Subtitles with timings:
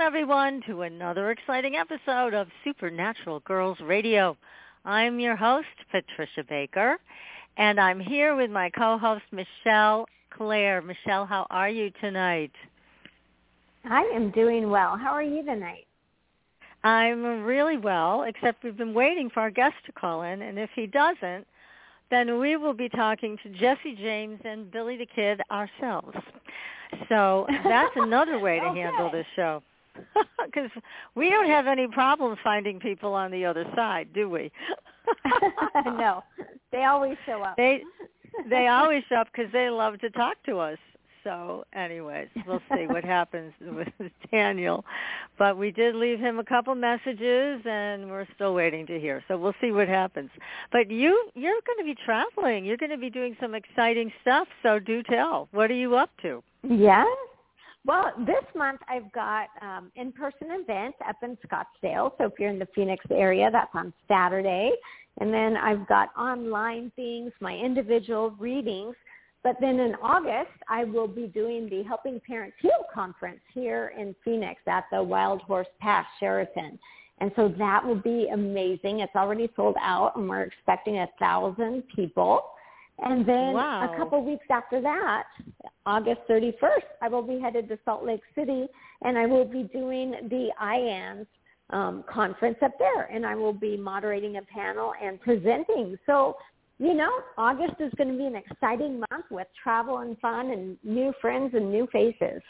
[0.00, 4.34] Welcome everyone to another exciting episode of Supernatural Girls Radio.
[4.86, 6.96] I'm your host, Patricia Baker,
[7.58, 10.80] and I'm here with my co-host, Michelle Claire.
[10.80, 12.50] Michelle, how are you tonight?
[13.84, 14.96] I am doing well.
[14.96, 15.84] How are you tonight?
[16.82, 20.70] I'm really well, except we've been waiting for our guest to call in, and if
[20.74, 21.46] he doesn't,
[22.10, 26.16] then we will be talking to Jesse James and Billy the Kid ourselves.
[27.10, 28.80] So that's another way to Okay.
[28.80, 29.62] handle this show.
[30.46, 30.70] Because
[31.14, 34.50] we don't have any problems finding people on the other side, do we?
[35.84, 36.24] no,
[36.72, 37.56] they always show up.
[37.56, 37.82] They
[38.48, 40.78] they always show up because they love to talk to us.
[41.22, 43.88] So, anyways, we'll see what happens with
[44.30, 44.84] Daniel.
[45.38, 49.22] But we did leave him a couple messages, and we're still waiting to hear.
[49.28, 50.30] So we'll see what happens.
[50.72, 52.64] But you you're going to be traveling.
[52.64, 54.48] You're going to be doing some exciting stuff.
[54.62, 55.48] So do tell.
[55.52, 56.42] What are you up to?
[56.62, 57.06] Yes.
[57.86, 62.12] Well, this month I've got um, in-person events up in Scottsdale.
[62.18, 64.72] So if you're in the Phoenix area, that's on Saturday.
[65.18, 68.94] And then I've got online things, my individual readings.
[69.42, 74.14] But then in August, I will be doing the Helping Parents Heal conference here in
[74.22, 76.78] Phoenix at the Wild Horse Pass Sheraton.
[77.18, 79.00] And so that will be amazing.
[79.00, 82.44] It's already sold out, and we're expecting a thousand people.
[83.02, 83.92] And then Wow.
[83.92, 85.24] a couple weeks after that,
[85.86, 88.68] August 31st, I will be headed to Salt Lake City,
[89.02, 91.26] and I will be doing the IANDS
[91.70, 95.98] um, conference up there, and I will be moderating a panel and presenting.
[96.04, 96.36] So,
[96.78, 100.76] you know, August is going to be an exciting month with travel and fun and
[100.82, 102.42] new friends and new faces.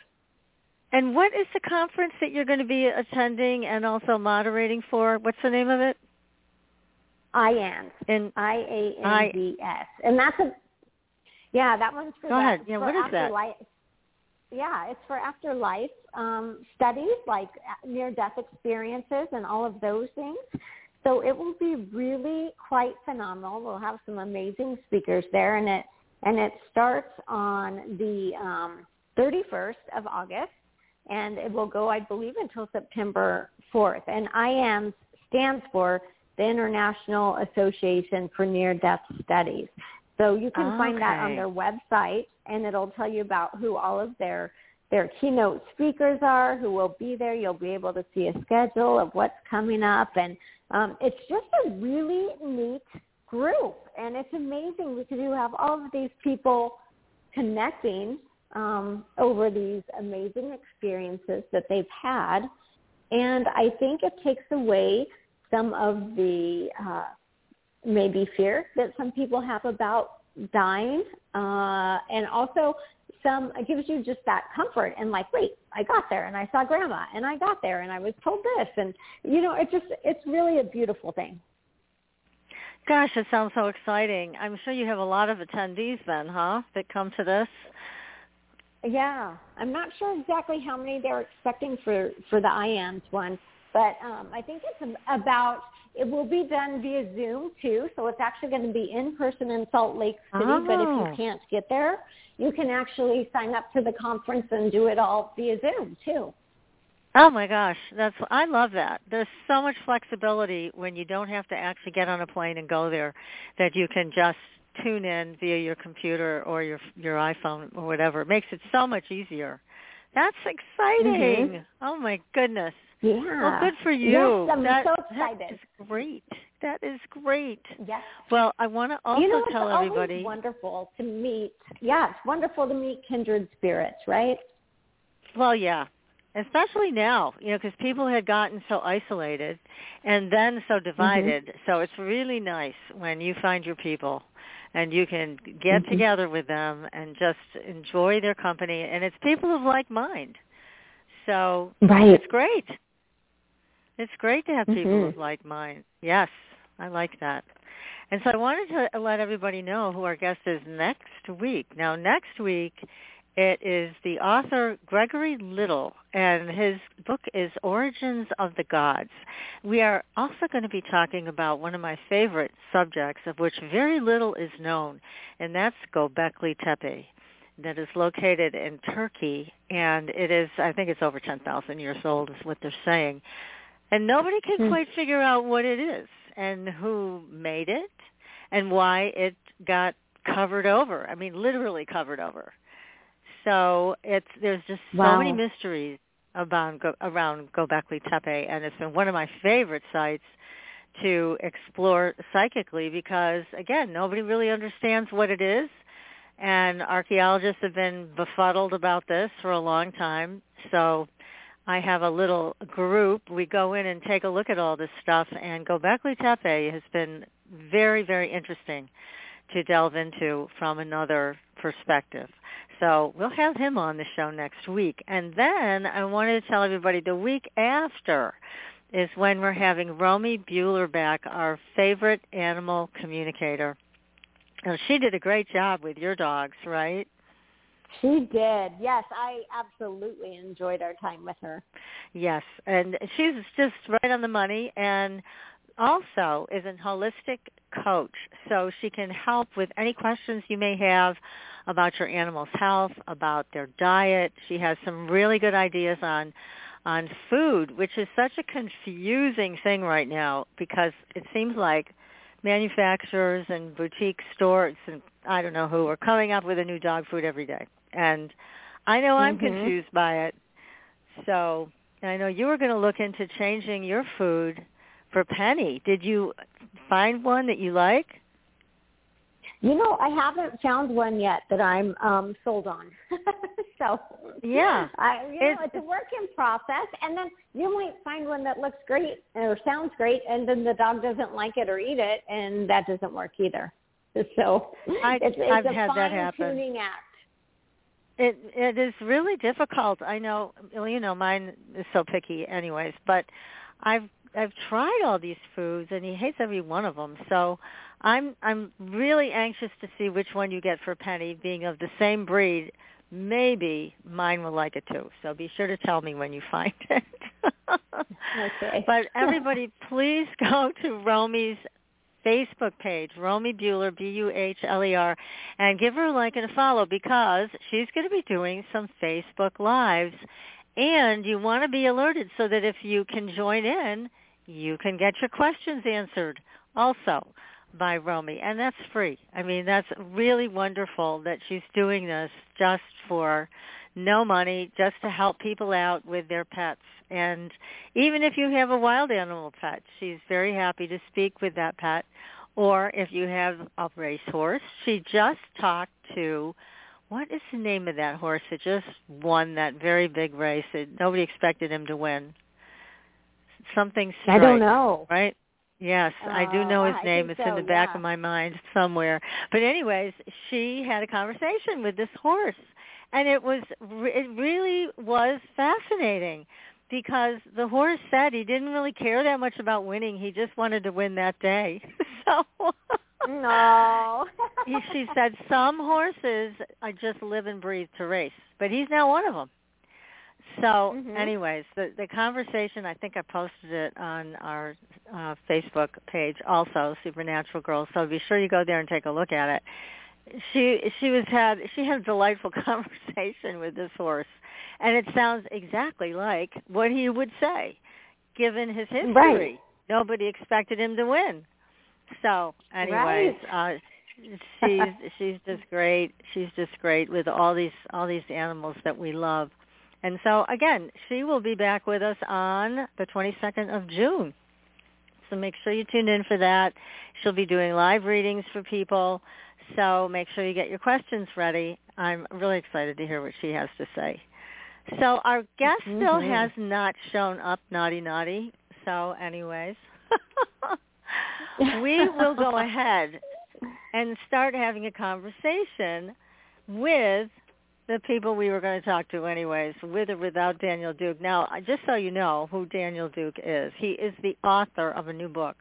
[0.93, 5.19] And what is the conference that you're going to be attending and also moderating for?
[5.19, 5.97] What's the name of it?
[7.35, 9.87] IANDS, In I-A-N-D-S.
[10.05, 10.53] And that's a,
[11.53, 12.61] yeah, that one's for Go the- ahead.
[12.67, 13.15] Yeah, what is that?
[13.15, 13.57] afterlife.
[14.53, 17.49] Yeah, it's for afterlife um, studies like
[17.87, 20.39] near-death experiences and all of those things.
[21.05, 23.63] So it will be really quite phenomenal.
[23.63, 25.85] We'll have some amazing speakers there, and it
[26.25, 28.87] and it starts on the um,
[29.17, 30.51] 31st of August,
[31.09, 34.03] and it will go, I believe, until September 4th.
[34.07, 34.93] And IANDS
[35.29, 36.03] stands for
[36.37, 39.69] the International Association for Near-Death Studies.
[40.19, 43.99] So you can find that on their website, and it'll tell you about who all
[43.99, 44.53] of their
[44.91, 47.35] their keynote speakers are, who will be there.
[47.35, 50.37] You'll be able to see a schedule of what's coming up, and
[50.73, 52.83] um, it's just a really neat
[53.27, 56.79] group, and it's amazing because you have all of these people
[57.33, 58.19] connecting
[58.55, 62.41] um, over these amazing experiences that they've had,
[63.13, 65.07] and I think it takes away
[65.51, 67.05] some of the uh,
[67.85, 70.23] maybe fear that some people have about
[70.53, 72.75] dying, uh, and also
[73.23, 76.49] some it gives you just that comfort and like, wait, I got there and I
[76.53, 78.95] saw grandma and I got there and I was told this and
[79.25, 81.41] you know, it just it's really a beautiful thing.
[82.89, 84.35] Gosh, it sounds so exciting.
[84.41, 87.49] I'm sure you have a lot of attendees then, huh, that come to this?
[88.85, 93.39] Yeah, I'm not sure exactly how many they're expecting for for the IANDS one,
[93.73, 95.63] but um, I think it's about.
[95.93, 99.51] It will be done via Zoom too, so it's actually going to be in person
[99.51, 100.45] in Salt Lake City.
[100.65, 101.11] But if Oh.
[101.11, 101.99] you can't get there,
[102.39, 106.33] you can actually sign up to the conference and do it all via Zoom too.
[107.17, 109.01] Oh my gosh, that's I love that.
[109.11, 112.69] There's so much flexibility when you don't have to actually get on a plane and
[112.69, 113.15] go there
[113.59, 114.39] that you can just
[114.85, 118.21] tune in via your computer or your your iPhone or whatever.
[118.21, 119.61] It makes it so much easier.
[120.15, 121.49] That's exciting.
[121.51, 121.67] Mhm.
[121.83, 122.75] Oh my goodness.
[123.03, 123.43] Yeah.
[123.43, 124.11] Well, good for you.
[124.11, 125.53] Yes, I'm That- so excited.
[125.53, 126.25] is great.
[126.61, 127.65] That is great.
[127.87, 128.03] Yes.
[128.31, 130.23] Well, I want to also you know, tell it's always everybody.
[130.23, 131.55] wonderful to meet.
[131.81, 134.39] Yeah, it's wonderful to meet kindred spirits, right?
[135.35, 135.87] Well, yeah.
[136.35, 139.59] especially now, you know, because people had gotten so isolated
[140.05, 141.47] and then so divided.
[141.47, 141.59] Mm-hmm.
[141.67, 144.23] So it's really nice when you find your people
[144.75, 145.91] and you can get mm-hmm.
[145.91, 148.83] together with them and just enjoy their company.
[148.83, 150.37] And it's people of like mind.
[151.27, 152.09] So right.
[152.09, 152.65] it's great.
[154.01, 155.09] It's great to have people mm-hmm.
[155.09, 155.85] of like mind.
[156.01, 156.31] Yes,
[156.79, 157.45] I like that.
[158.11, 161.67] And so I wanted to let everybody know who our guest is next week.
[161.77, 162.73] Now, next week
[163.37, 169.11] it is the author Gregory Little, and his book is Origins of the Gods.
[169.63, 173.61] We are also going to be talking about one of my favorite subjects, of which
[173.71, 175.03] very little is known,
[175.41, 177.05] and that's Göbekli Tepe
[177.63, 182.31] that is located in Turkey, and it is, I think it's over 10,000 years old
[182.31, 183.21] is what they're saying.
[183.91, 184.69] And nobody can hmm.
[184.69, 187.91] quite figure out what it is and who made it
[188.53, 189.95] and why it got
[190.25, 191.09] covered over.
[191.09, 192.53] I mean, literally covered over.
[193.45, 195.19] So it's there's just so wow.
[195.19, 195.99] many mysteries
[196.35, 200.23] about around Göbekli Tepe, and it's been one of my favorite sites
[201.03, 205.69] to explore psychically because again, nobody really understands what it is,
[206.39, 210.43] and archaeologists have been befuddled about this for a long time.
[210.71, 211.09] So
[211.67, 213.31] I have a little group.
[213.31, 216.83] We go in and take a look at all this stuff, and Göbekli Tepe has
[216.93, 217.25] been
[217.71, 218.89] very, very interesting
[219.53, 222.29] to delve into from another perspective.
[222.81, 225.03] So we'll have him on the show next week.
[225.07, 228.35] And then I wanted to tell everybody the week after
[228.93, 233.77] is when we're having Romy Buhler back, our favorite animal communicator.
[234.65, 237.07] Now, she did a great job with your dogs, right?
[238.01, 238.73] She did.
[238.81, 241.63] Yes, I absolutely enjoyed our time with her.
[242.13, 245.23] Yes, and she's just right on the money and
[245.79, 247.39] also is a holistic
[247.85, 248.15] coach,
[248.49, 251.17] so she can help with any questions you may have
[251.67, 254.33] about your animal's health, about their diet.
[254.49, 256.33] She has some really good ideas on
[256.87, 261.95] on food, which is such a confusing thing right now because it seems like
[262.43, 266.79] manufacturers and boutique stores and I don't know who are coming up with a new
[266.79, 267.67] dog food every day.
[267.93, 268.33] And
[268.87, 269.47] I know I'm mm-hmm.
[269.47, 270.35] confused by it.
[271.27, 271.71] So
[272.03, 274.65] I know you were going to look into changing your food
[275.13, 275.83] for Penny.
[275.85, 276.33] Did you
[276.89, 278.07] find one that you like?
[279.63, 282.87] You know, I haven't found one yet that I'm um sold on.
[283.79, 284.01] so
[284.43, 288.27] yeah, I you know it's, it's a work in process, and then you might find
[288.27, 291.79] one that looks great or sounds great, and then the dog doesn't like it or
[291.79, 293.73] eat it, and that doesn't work either.
[294.35, 294.73] So
[295.05, 296.49] I, it's, it's I've a had that happen.
[296.49, 297.10] tuning act.
[298.21, 300.03] It it is really difficult.
[300.03, 302.93] I know, you know, mine is so picky, anyways.
[303.07, 303.25] But
[303.83, 307.17] I've I've tried all these foods and he hates every one of them.
[307.31, 307.59] So
[308.03, 311.89] I'm I'm really anxious to see which one you get for Penny, being of the
[311.99, 312.73] same breed.
[313.11, 315.09] Maybe mine will like it too.
[315.23, 317.03] So be sure to tell me when you find it.
[317.73, 318.85] okay.
[318.87, 321.57] But everybody, please go to Romy's
[322.25, 325.17] Facebook page, Romy Buhler, B-U-H-L-E-R,
[325.59, 328.89] and give her a like and a follow because she's going to be doing some
[329.03, 330.15] Facebook Lives.
[330.77, 334.09] And you want to be alerted so that if you can join in,
[334.47, 336.41] you can get your questions answered
[336.77, 337.27] also
[337.79, 339.19] by Romy, and that's free.
[339.35, 343.49] I mean, that's really wonderful that she's doing this just for
[343.95, 346.81] no money, just to help people out with their pets.
[347.11, 347.51] And
[347.95, 351.77] even if you have a wild animal pet, she's very happy to speak with that
[351.77, 352.05] pet.
[352.57, 356.55] Or if you have a racehorse, she just talked to
[357.09, 360.89] what is the name of that horse that just won that very big race that
[360.99, 362.35] nobody expected him to win?
[363.75, 365.07] something strike, I don't know.
[365.11, 365.37] Right?
[365.79, 367.31] Yes, uh, I do know his name.
[367.31, 367.97] It's so, in the back yeah.
[367.97, 369.21] of my mind somewhere.
[369.51, 370.13] But anyways,
[370.51, 372.55] she had a conversation with this horse,
[373.13, 376.47] and it was it really was fascinating
[376.91, 380.19] because the horse said he didn't really care that much about winning.
[380.19, 381.83] He just wanted to win that day.
[382.27, 382.45] so
[383.29, 384.27] no.
[384.93, 389.27] she said some horses I just live and breathe to race, but he's now one
[389.27, 389.51] of them.
[390.57, 391.17] So, mm-hmm.
[391.17, 394.77] anyways, the the conversation I think I posted it on our
[395.15, 397.89] uh, Facebook page also, Supernatural Girls.
[397.95, 399.63] So be sure you go there and take a look at it.
[400.53, 404.27] She she was had she had a delightful conversation with this horse,
[404.81, 407.77] and it sounds exactly like what he would say,
[408.37, 409.13] given his history.
[409.13, 409.59] Right.
[409.89, 411.45] Nobody expected him to win.
[412.23, 413.77] So, anyways, right.
[413.77, 413.79] uh,
[414.61, 416.15] she's she's just great.
[416.33, 419.51] She's just great with all these all these animals that we love.
[420.03, 424.33] And so again, she will be back with us on the 22nd of June.
[425.29, 426.73] So make sure you tune in for that.
[427.23, 429.23] She'll be doing live readings for people.
[429.77, 431.79] So make sure you get your questions ready.
[431.97, 434.21] I'm really excited to hear what she has to say.
[434.99, 435.99] So our guest mm-hmm.
[435.99, 438.53] still has not shown up, naughty naughty.
[438.85, 439.77] So, anyways,
[441.83, 443.21] we will go ahead
[443.93, 446.15] and start having a conversation
[446.67, 447.29] with
[447.89, 451.21] the people we were going to talk to anyways, with or without Daniel Duke.
[451.21, 455.13] Now, just so you know who Daniel Duke is, he is the author of a
[455.13, 455.57] new book,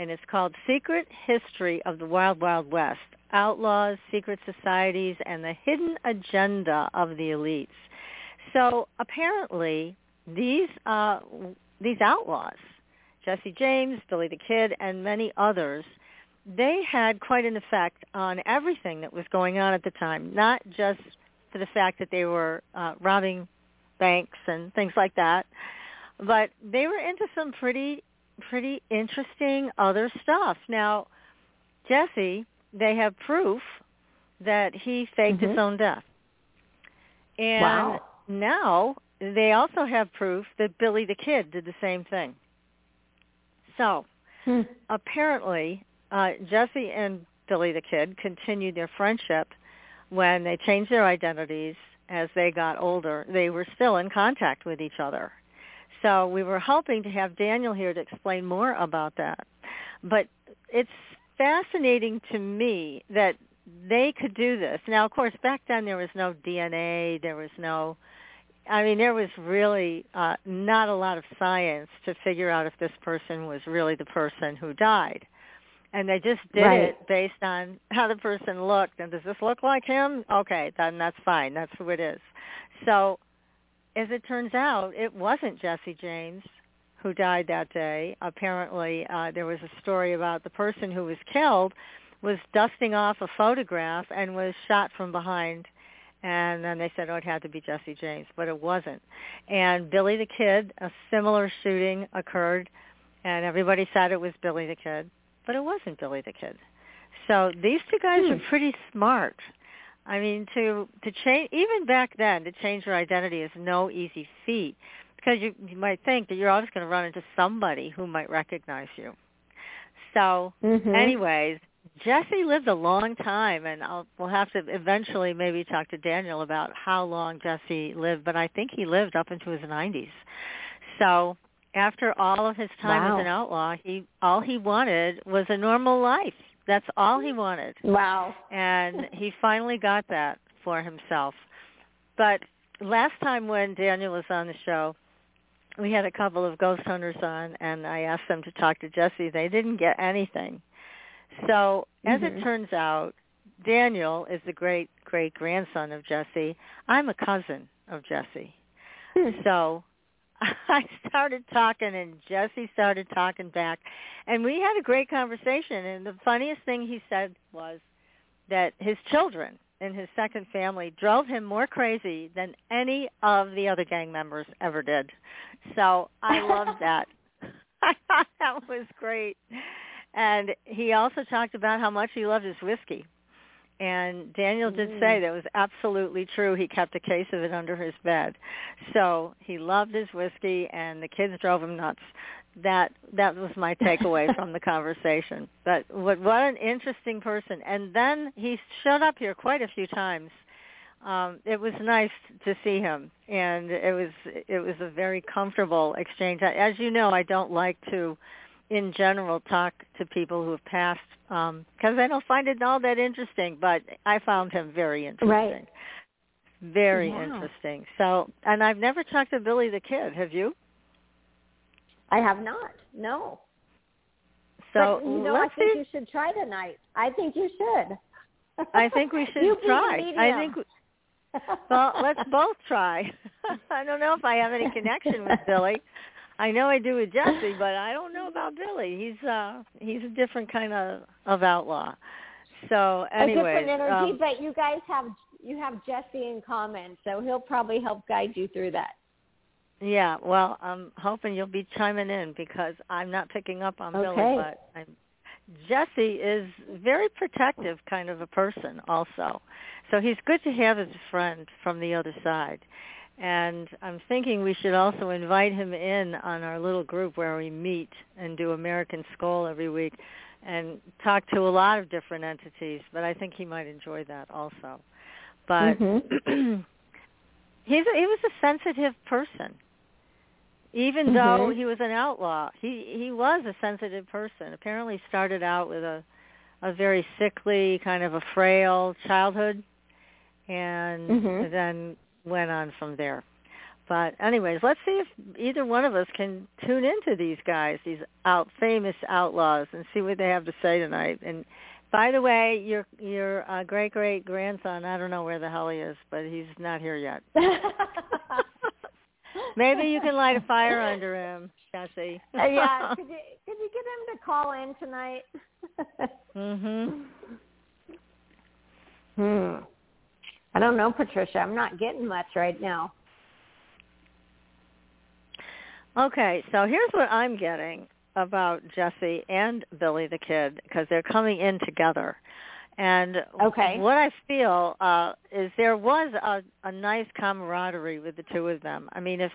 [0.00, 3.00] and it's called Secret History of the Wild Wild West,
[3.32, 7.68] Outlaws, Secret Societies, and the Hidden Agenda of the Elites.
[8.54, 9.94] So apparently,
[10.26, 11.20] these uh,
[11.82, 12.56] these outlaws,
[13.26, 15.84] Jesse James, Billy the Kid, and many others,
[16.46, 20.62] they had quite an effect on everything that was going on at the time, not
[20.74, 21.00] just
[21.52, 23.46] for the fact that they were uh, robbing
[23.98, 25.44] banks and things like that,
[26.18, 28.02] but they were into some pretty
[28.40, 30.56] pretty interesting other stuff.
[30.68, 31.06] Now,
[31.88, 33.62] Jesse, they have proof
[34.40, 35.50] that he faked mm-hmm.
[35.50, 36.02] his own death.
[37.38, 38.00] And wow.
[38.28, 42.34] now they also have proof that Billy the Kid did the same thing.
[43.76, 44.04] So
[44.44, 44.62] hmm.
[44.88, 49.48] apparently, uh, Jesse and Billy the Kid continued their friendship
[50.10, 51.76] when they changed their identities
[52.08, 53.26] as they got older.
[53.28, 55.32] They were still in contact with each other.
[56.02, 59.46] So we were hoping to have Daniel here to explain more about that.
[60.02, 60.28] But
[60.68, 60.90] it's
[61.36, 63.36] fascinating to me that
[63.88, 64.80] they could do this.
[64.88, 67.20] Now, of course, back then there was no DNA.
[67.20, 67.96] There was no
[68.68, 72.72] I mean, there was really uh, not a lot of science to figure out if
[72.78, 75.26] this person was really the person who died.
[75.92, 76.80] And they just did right.
[76.82, 79.00] it based on how the person looked.
[79.00, 80.24] And does this look like him?
[80.30, 81.52] Okay, then that's fine.
[81.52, 82.20] That's who it is.
[82.84, 83.18] So
[83.96, 86.42] as it turns out, it wasn't Jesse James
[87.02, 88.16] who died that day.
[88.20, 91.72] Apparently, uh, there was a story about the person who was killed
[92.22, 95.66] was dusting off a photograph and was shot from behind
[96.22, 99.00] and then they said, oh, it had to be Jesse James, but it wasn't.
[99.48, 102.68] And Billy the Kid, a similar shooting occurred,
[103.24, 105.10] and everybody said it was Billy the Kid,
[105.46, 106.58] but it wasn't Billy the Kid.
[107.26, 108.32] So these two guys hmm.
[108.32, 109.36] are pretty smart.
[110.06, 114.28] I mean, to to change even back then to change your identity is no easy
[114.46, 114.76] feat
[115.16, 118.30] because you you might think that you're always going to run into somebody who might
[118.30, 119.14] recognize you.
[120.14, 120.94] So, mm-hmm.
[120.94, 121.60] anyways,
[122.04, 126.42] Jesse lived a long time, and I'll, we'll have to eventually maybe talk to Daniel
[126.42, 128.24] about how long Jesse lived.
[128.24, 130.10] But I think he lived up into his 90s.
[130.98, 131.36] So
[131.74, 133.16] after all of his time wow.
[133.16, 136.34] as an outlaw, he all he wanted was a normal life.
[136.70, 137.74] That's all he wanted.
[137.82, 138.32] Wow.
[138.52, 141.34] And he finally got that for himself.
[142.16, 142.42] But
[142.80, 144.94] last time when Daniel was on the show,
[145.80, 148.88] we had a couple of ghost hunters on, and I asked them to talk to
[148.88, 149.30] Jesse.
[149.30, 150.62] They didn't get anything.
[151.48, 152.38] So as mm-hmm.
[152.38, 153.14] it turns out,
[153.66, 156.56] Daniel is the great great grandson of Jesse.
[156.86, 158.54] I'm a cousin of Jesse.
[159.16, 159.30] Hmm.
[159.42, 159.82] So
[160.68, 163.80] I started talking and Jesse started talking back
[164.26, 167.80] and we had a great conversation and the funniest thing he said was
[168.48, 173.68] that his children in his second family drove him more crazy than any of the
[173.68, 175.10] other gang members ever did.
[175.74, 177.08] So I loved that.
[177.82, 179.36] I thought that was great.
[180.14, 183.06] And he also talked about how much he loved his whiskey.
[183.80, 185.00] And Daniel did mm.
[185.00, 186.54] say that was absolutely true.
[186.54, 188.36] He kept a case of it under his bed.
[188.92, 192.00] So he loved his whiskey and the kids drove him nuts.
[192.62, 195.48] That that was my takeaway from the conversation.
[195.64, 197.62] But what what an interesting person.
[197.64, 200.30] And then he showed up here quite a few times.
[201.06, 202.10] Um, it was nice
[202.44, 204.10] to see him and it was
[204.46, 206.42] it was a very comfortable exchange.
[206.42, 208.18] As you know, I don't like to
[208.68, 212.80] in general talk to people who have passed because um, I don't find it all
[212.80, 213.56] that interesting.
[213.60, 215.28] But I found him very interesting.
[215.28, 215.68] Right.
[216.60, 217.24] Very yeah.
[217.24, 217.86] interesting.
[217.96, 220.12] So, and I've never talked to Billy the Kid.
[220.14, 220.54] Have you?
[222.10, 222.72] I have not.
[222.94, 223.40] No.
[224.72, 226.78] So but, you know, I think you should try tonight.
[226.94, 228.66] I think you should.
[228.74, 230.12] I think we should you try.
[230.18, 230.56] I think.
[230.56, 230.64] We,
[231.70, 233.10] well, let's both try.
[233.70, 235.80] I don't know if I have any connection with Billy.
[236.40, 238.96] I know I do with Jesse, but I don't know about Billy.
[238.96, 241.94] He's uh he's a different kind of of outlaw.
[242.68, 245.06] So anyway, a different energy, um, but you guys have
[245.42, 248.92] you have Jesse in common, so he'll probably help guide you through that.
[249.82, 254.14] Yeah, well, I'm hoping you'll be chiming in because I'm not picking up on okay.
[254.14, 254.96] Billy, but I'm,
[255.68, 256.48] Jesse is
[256.82, 259.40] very protective kind of a person also.
[259.90, 262.60] So he's good to have as a friend from the other side.
[263.20, 267.50] And I'm thinking we should also invite him in on our little group where we
[267.50, 269.92] meet and do American Scole every week
[270.42, 272.80] and talk to a lot of different entities.
[272.92, 274.80] But I think he might enjoy that also.
[275.46, 276.60] But mm-hmm.
[277.64, 279.54] he's a, he was a sensitive person.
[280.72, 281.14] Even Mhm.
[281.14, 284.54] though he was an outlaw, he he was a sensitive person.
[284.54, 286.02] Apparently, started out with a
[286.62, 289.62] a very sickly, kind of a frail childhood,
[290.48, 291.50] and Mhm.
[291.50, 293.24] then went on from there.
[293.88, 297.98] But anyways, let's see if either one of us can tune into these guys, these
[298.24, 301.18] out famous outlaws, and see what they have to say tonight.
[301.26, 301.44] And
[301.90, 305.68] by the way, your your uh, great great grandson, I don't know where the hell
[305.68, 307.22] he is, but he's not here yet.
[309.56, 312.20] Maybe you can light a fire under him, Jesse.
[312.38, 315.22] Uh, yeah, could you could you get him to call in tonight?
[316.36, 317.04] mhm.
[319.16, 319.64] Hmm.
[320.54, 321.38] I don't know, Patricia.
[321.38, 322.92] I'm not getting much right now.
[325.96, 331.40] Okay, so here's what I'm getting about Jesse and Billy the Kid because they're coming
[331.40, 332.16] in together.
[332.78, 333.78] And Okay.
[333.78, 338.62] what I feel uh, is there was a, a nice camaraderie with the two of
[338.62, 338.88] them.
[338.92, 339.32] I mean, if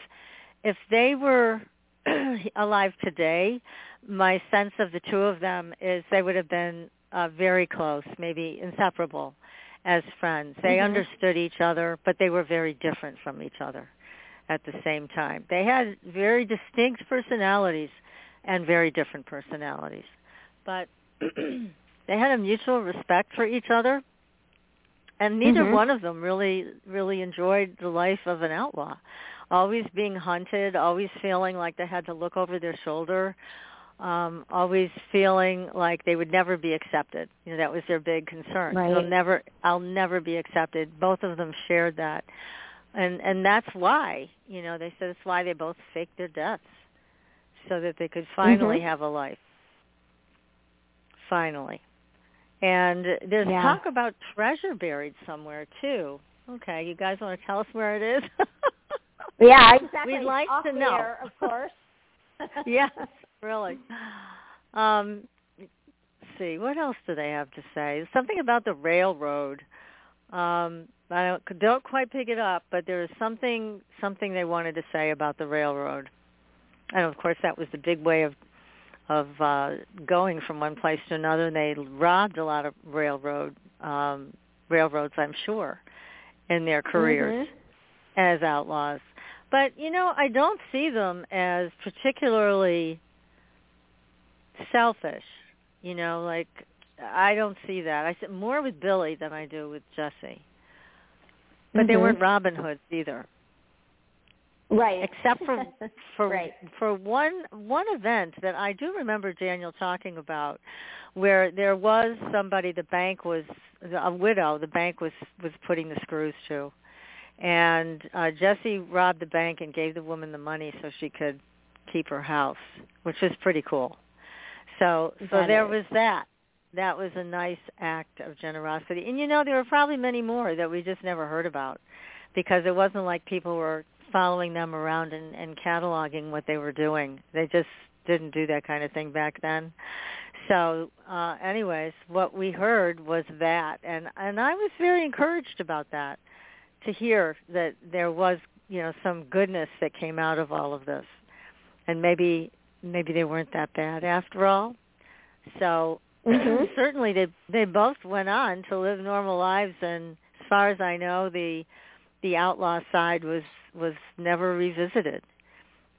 [0.64, 1.62] if they were
[2.56, 3.62] alive today,
[4.08, 8.04] my sense of the two of them is they would have been uh, very close,
[8.18, 9.36] maybe inseparable
[9.86, 10.58] as friends.
[10.62, 10.84] They Mhm.
[10.84, 13.88] understood each other, but they were very different from each other
[14.50, 15.46] at the same time.
[15.50, 17.90] They had very distinct personalities
[18.44, 20.06] and very different personalities.
[20.66, 20.90] But
[21.20, 24.04] they had a mutual respect for each other
[25.20, 25.74] and neither Mhm.
[25.74, 28.98] one of them really really enjoyed the life of an outlaw.
[29.52, 33.36] Always being hunted, always feeling like they had to look over their shoulder,
[34.00, 37.30] um, always feeling like they would never be accepted.
[37.46, 38.76] You know, that was their big concern.
[38.76, 38.90] Right.
[38.90, 41.00] They'll never I'll never be accepted.
[41.00, 42.26] Both of them shared that.
[42.94, 46.64] And and that's why, you know, they said it's why they both faked their deaths
[47.70, 48.84] so that they could finally Mhm.
[48.84, 49.38] have a life.
[51.30, 51.82] Finally.
[52.62, 53.62] And there's Yeah.
[53.62, 56.20] talk about treasure buried somewhere too.
[56.50, 58.30] Okay, you guys want to tell us where it is?
[59.40, 60.20] Yeah, exactly.
[60.20, 60.96] We'd like Off to know.
[60.96, 61.72] air, of course.
[62.66, 62.92] yes,
[63.42, 63.78] really.
[64.74, 65.28] Um,
[65.58, 65.72] let's
[66.38, 68.08] see, what else do they have to say?
[68.14, 69.62] Something about the railroad.
[70.32, 74.76] Um, I don't, don't quite pick it up, but there is something something they wanted
[74.76, 76.10] to say about the railroad.
[76.94, 78.36] And of course, that was the big way of
[79.08, 79.70] of uh,
[80.06, 81.48] going from one place to another.
[81.48, 84.34] And they robbed a lot of railroad um,
[84.70, 85.80] railroads, I'm sure,
[86.50, 87.52] in their careers Mhm.
[88.18, 89.00] as outlaws.
[89.52, 93.00] But you know, I don't see them as particularly
[94.72, 95.24] selfish.
[95.82, 96.48] You know, like
[97.04, 98.06] I don't see that.
[98.06, 100.42] I see more with Billy than I do with Jesse.
[101.74, 102.02] But they Mhm.
[102.02, 103.26] weren't Robin Hoods either,
[104.70, 105.04] Right.
[105.04, 105.66] except for
[106.16, 106.54] for right.
[106.80, 110.62] for one one event that I do remember Daniel talking about,
[111.14, 113.44] where there was somebody the bank was
[113.94, 115.12] a widow the bank was
[115.44, 116.72] was putting the screws to,
[117.40, 121.40] and uh, Jesse robbed the bank and gave the woman the money so she could
[121.92, 122.58] keep her house,
[123.04, 123.98] which was pretty cool.
[124.80, 125.72] So so That there is.
[125.72, 126.26] was that.
[126.74, 129.06] That was a nice act of generosity.
[129.08, 131.80] And you know there were probably many more that we just never heard about
[132.36, 136.74] because it wasn't like people were following them around and, and cataloging what they were
[136.74, 137.20] doing.
[137.34, 137.68] They just
[138.06, 139.72] didn't do that kind of thing back then.
[140.50, 145.88] So, uh anyways, what we heard was that and and I was very encouraged about
[145.92, 146.20] that
[146.86, 148.38] to hear that there was,
[148.70, 151.06] you know, some goodness that came out of all of this.
[151.88, 152.52] And maybe
[152.86, 154.76] maybe they weren't that bad after all.
[155.60, 156.74] So Mhm.
[156.76, 160.98] certainly they they both went on to live normal lives and as far as I
[160.98, 161.66] know the
[162.24, 163.44] the outlaw side was
[163.74, 165.22] was never revisited.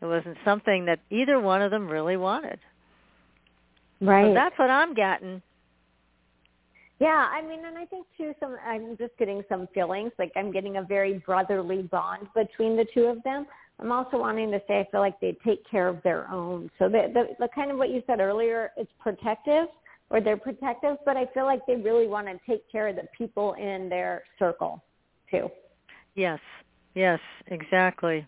[0.00, 2.58] It wasn't something that either one of them really wanted.
[4.00, 4.26] Right.
[4.26, 5.40] So that's what I'm getting.
[6.98, 10.50] Yeah, I mean, and I think too, some I'm just getting some feelings like I'm
[10.50, 13.46] getting a very brotherly bond between the two of them.
[13.80, 16.70] I'm also wanting to say I feel like they take care of their own.
[16.78, 19.66] So the the, the kind of what you said earlier, it's protective
[20.10, 23.06] or they're protective, but I feel like they really want to take care of the
[23.16, 24.82] people in their circle
[25.30, 25.50] too.
[26.14, 26.40] Yes.
[26.94, 28.26] Yes, exactly.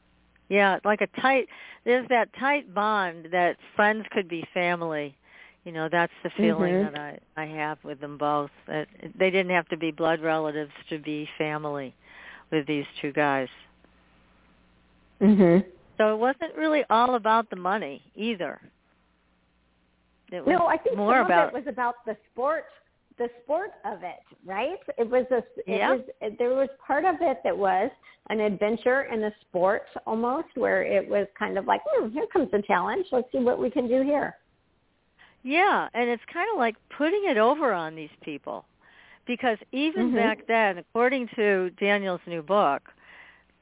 [0.49, 1.49] Yeah, like a tight
[1.85, 5.17] there's that tight bond that friends could be family.
[5.65, 6.93] You know, that's the feeling Mhm.
[6.93, 8.51] that I I have with them both.
[8.67, 11.95] That they didn't have to be blood relatives to be family
[12.51, 13.49] with these two guys.
[15.21, 15.65] Mhm.
[15.97, 18.61] So it wasn't really all about the money either.
[20.31, 22.67] It was No, I think more some about of it was about the sport,
[23.17, 24.79] the sport of it, right?
[24.97, 25.95] It was a, it Yeah.
[25.95, 27.91] was there was part of it that was
[28.31, 32.51] an adventure and a sport almost, where it was kind of like, hmm, here comes
[32.51, 33.07] the challenge.
[33.11, 34.37] Let's see what we can do here.
[35.43, 38.67] Yeah, and it's kind of like putting it over on these people.
[39.27, 40.17] Because even Mhm.
[40.17, 42.93] back then, according to Daniel's new book,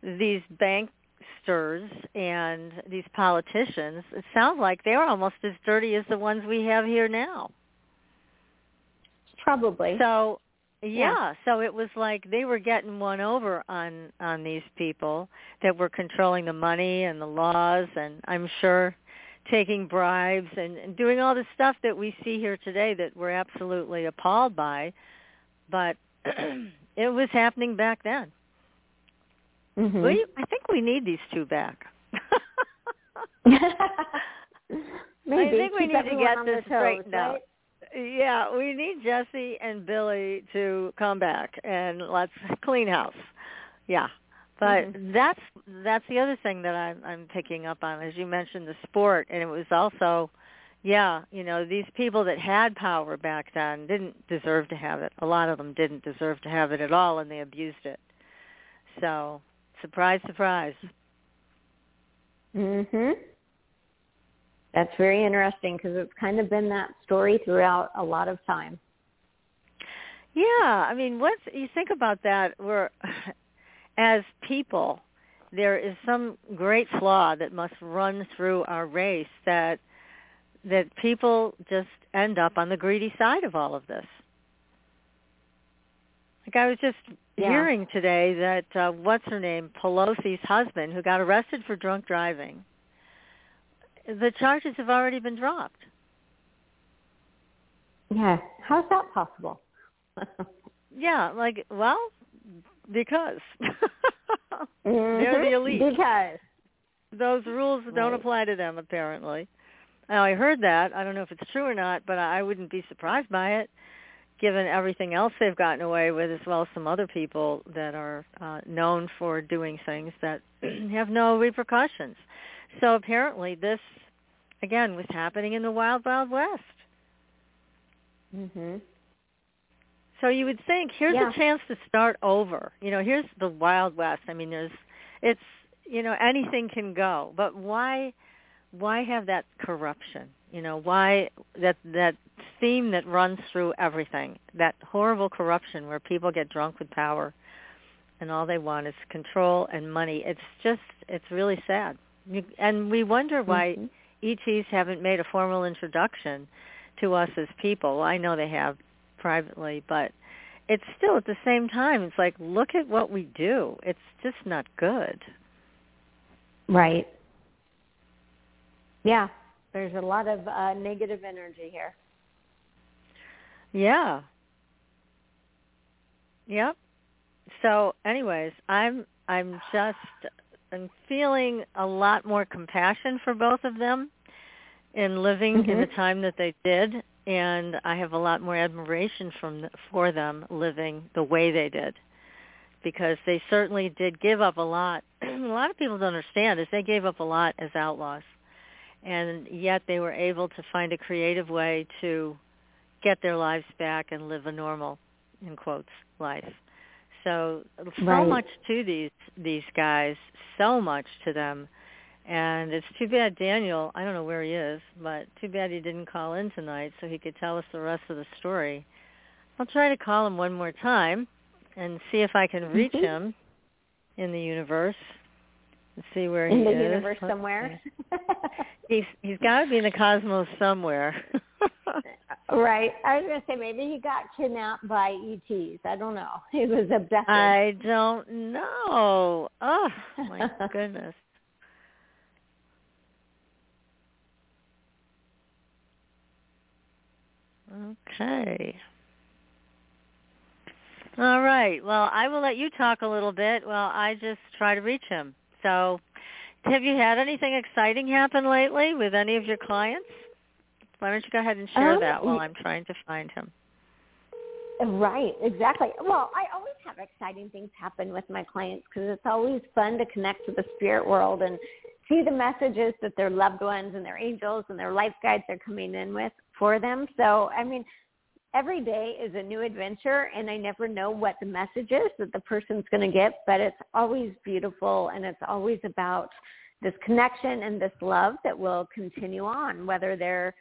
[0.02, 0.42] these
[1.46, 6.42] banksters and these politicians, it sounds like they were almost as dirty as the ones
[6.46, 7.50] we have here now.
[9.42, 9.96] Probably.
[9.98, 10.40] So
[10.82, 15.28] yeah, yeah, so it was like they were getting one over on on these people
[15.62, 18.94] that were controlling the money and the laws and I'm sure
[19.50, 23.30] taking bribes and, and doing all the stuff that we see here today that we're
[23.30, 24.92] absolutely appalled by.
[25.70, 25.96] But
[26.96, 28.32] it was happening back then.
[29.78, 30.02] Mm-hmm.
[30.02, 31.86] We, I think we need these two back.
[33.44, 35.46] Maybe.
[35.46, 37.32] I think we need to get this straightened out.
[37.32, 37.42] right?
[37.94, 43.14] Yeah, we need Jesse and Billy to come back and let's clean house.
[43.86, 44.08] Yeah.
[44.58, 45.12] But Mhm.
[45.12, 45.40] that's
[45.84, 49.26] that's the other thing that I'm I'm picking up on as you mentioned the sport
[49.30, 50.30] and it was also
[50.82, 55.12] yeah, you know, these people that had power back then didn't deserve to have it.
[55.18, 57.98] A lot of them didn't deserve to have it at all and they abused it.
[59.00, 59.40] So,
[59.80, 60.74] surprise surprise.
[62.54, 63.14] Mhm.
[64.74, 68.78] That's very interesting because it's kind of been that story throughout a lot of time.
[70.34, 70.44] Yeah,
[70.86, 72.90] I mean, once you think about that, we're
[73.98, 75.00] as people,
[75.50, 79.80] there is some great flaw that must run through our race that
[80.64, 84.04] that people just end up on the greedy side of all of this.
[86.46, 86.96] Like I was just
[87.36, 87.48] Yeah.
[87.50, 92.64] hearing today that uh, what's her name, Pelosi's husband, who got arrested for drunk driving.
[94.06, 95.80] The charges have already been dropped.
[98.14, 98.38] Yeah.
[98.62, 99.60] How's that possible?
[100.98, 101.98] Yeah, like well,
[102.90, 104.66] because Mhm.
[104.84, 105.82] they're the elite.
[105.90, 106.38] Because
[107.12, 108.14] Those rules don't Right.
[108.14, 109.46] apply to them apparently.
[110.08, 110.94] Now I heard that.
[110.96, 113.68] I don't know if it's true or not, but I wouldn't be surprised by it,
[114.40, 118.24] given everything else they've gotten away with, as well as some other people that are
[118.40, 120.40] uh, known for doing things that
[120.90, 122.16] have no repercussions.
[122.80, 123.80] So apparently, this
[124.62, 126.62] again was happening in the wild, wild west.
[128.34, 128.80] mhm.
[130.20, 131.28] So you would think here's Yeah.
[131.30, 132.72] a chance to start over.
[132.80, 134.22] You know, here's the Wild West.
[134.28, 134.72] I mean, there's
[135.22, 135.40] it's
[135.84, 138.12] you know anything can go, but why
[138.72, 140.28] why have that corruption?
[140.52, 141.30] You know, why
[141.60, 142.16] that that
[142.60, 147.34] theme that runs through everything, that horrible corruption where people get drunk with power
[148.20, 150.22] and all they want is control and money.
[150.24, 151.98] It's just it's really sad.
[152.58, 153.88] And we wonder why Mhm.
[154.22, 156.48] ETs haven't made a formal introduction
[156.98, 157.98] to us as people.
[157.98, 158.78] Well, I know they have
[159.18, 160.12] privately, but
[160.68, 163.78] it's still at the same time it's like look at what we do.
[163.82, 165.22] It's just not good.
[166.68, 167.06] Right.
[169.04, 169.28] Yeah.
[169.76, 171.94] There's a lot of uh, negative energy here.
[173.74, 174.22] Yeah.
[176.46, 176.78] Yep.
[177.60, 179.98] So anyways, I'm I'm just
[180.72, 184.10] I'm feeling a lot more compassion for both of them
[184.94, 185.94] in living in the Mhm.
[185.94, 191.10] time that they did and I have a lot more admiration from for them living
[191.14, 191.98] the way they did
[192.82, 195.04] because they certainly did give up a lot.
[195.22, 198.22] a lot of people don't understand is they gave up a lot as outlaws.
[199.02, 202.36] And yet they were able to find a creative way to
[203.02, 204.98] get their lives back and live a normal
[205.46, 206.52] in quotes life.
[207.24, 207.62] So
[207.98, 208.28] so Right.
[208.28, 210.16] much to these these guys,
[210.58, 211.68] so much to them.
[212.24, 215.78] And it's too bad Daniel, I don't know where he is, but too bad he
[215.78, 218.84] didn't call in tonight so he could tell us the rest of the story.
[219.58, 221.28] I'll try to call him one more time
[221.76, 223.00] and see if I can reach Mhm.
[223.00, 223.34] him
[224.16, 224.96] in the universe
[225.96, 226.82] and see where In he the is.
[226.82, 227.80] universe Let's somewhere.
[228.88, 231.24] He's he's got to be in the cosmos somewhere.
[232.48, 232.92] Uh, right.
[233.04, 235.80] I was going to say maybe he got kidnapped by ETs.
[235.84, 236.28] I don't know.
[236.52, 237.28] He was abducted.
[237.28, 239.48] I don't know.
[239.60, 241.14] Oh my goodness.
[248.14, 248.76] Okay.
[251.18, 251.82] All right.
[251.84, 255.04] Well, I will let you talk a little bit while I just try to reach
[255.08, 255.34] him.
[255.66, 255.98] So,
[256.62, 260.06] have you had anything exciting happen lately with any of your clients?
[261.00, 263.50] Why don't you go ahead and share Um, that while I'm trying to find him?
[264.80, 265.88] Right, exactly.
[266.00, 270.06] Well, I always have exciting things happen with my clients because it's always fun to
[270.06, 271.58] connect with the spirit world and
[272.08, 275.58] see the messages that their loved ones and their angels and their life guides are
[275.58, 277.06] coming in with for them.
[277.16, 277.84] So, I mean,
[278.56, 282.32] every day is a new adventure and I never know what the message is that
[282.32, 286.30] the person's going to get, but it's always beautiful and it's always about
[286.80, 290.54] this connection and this love that will continue on, whether they're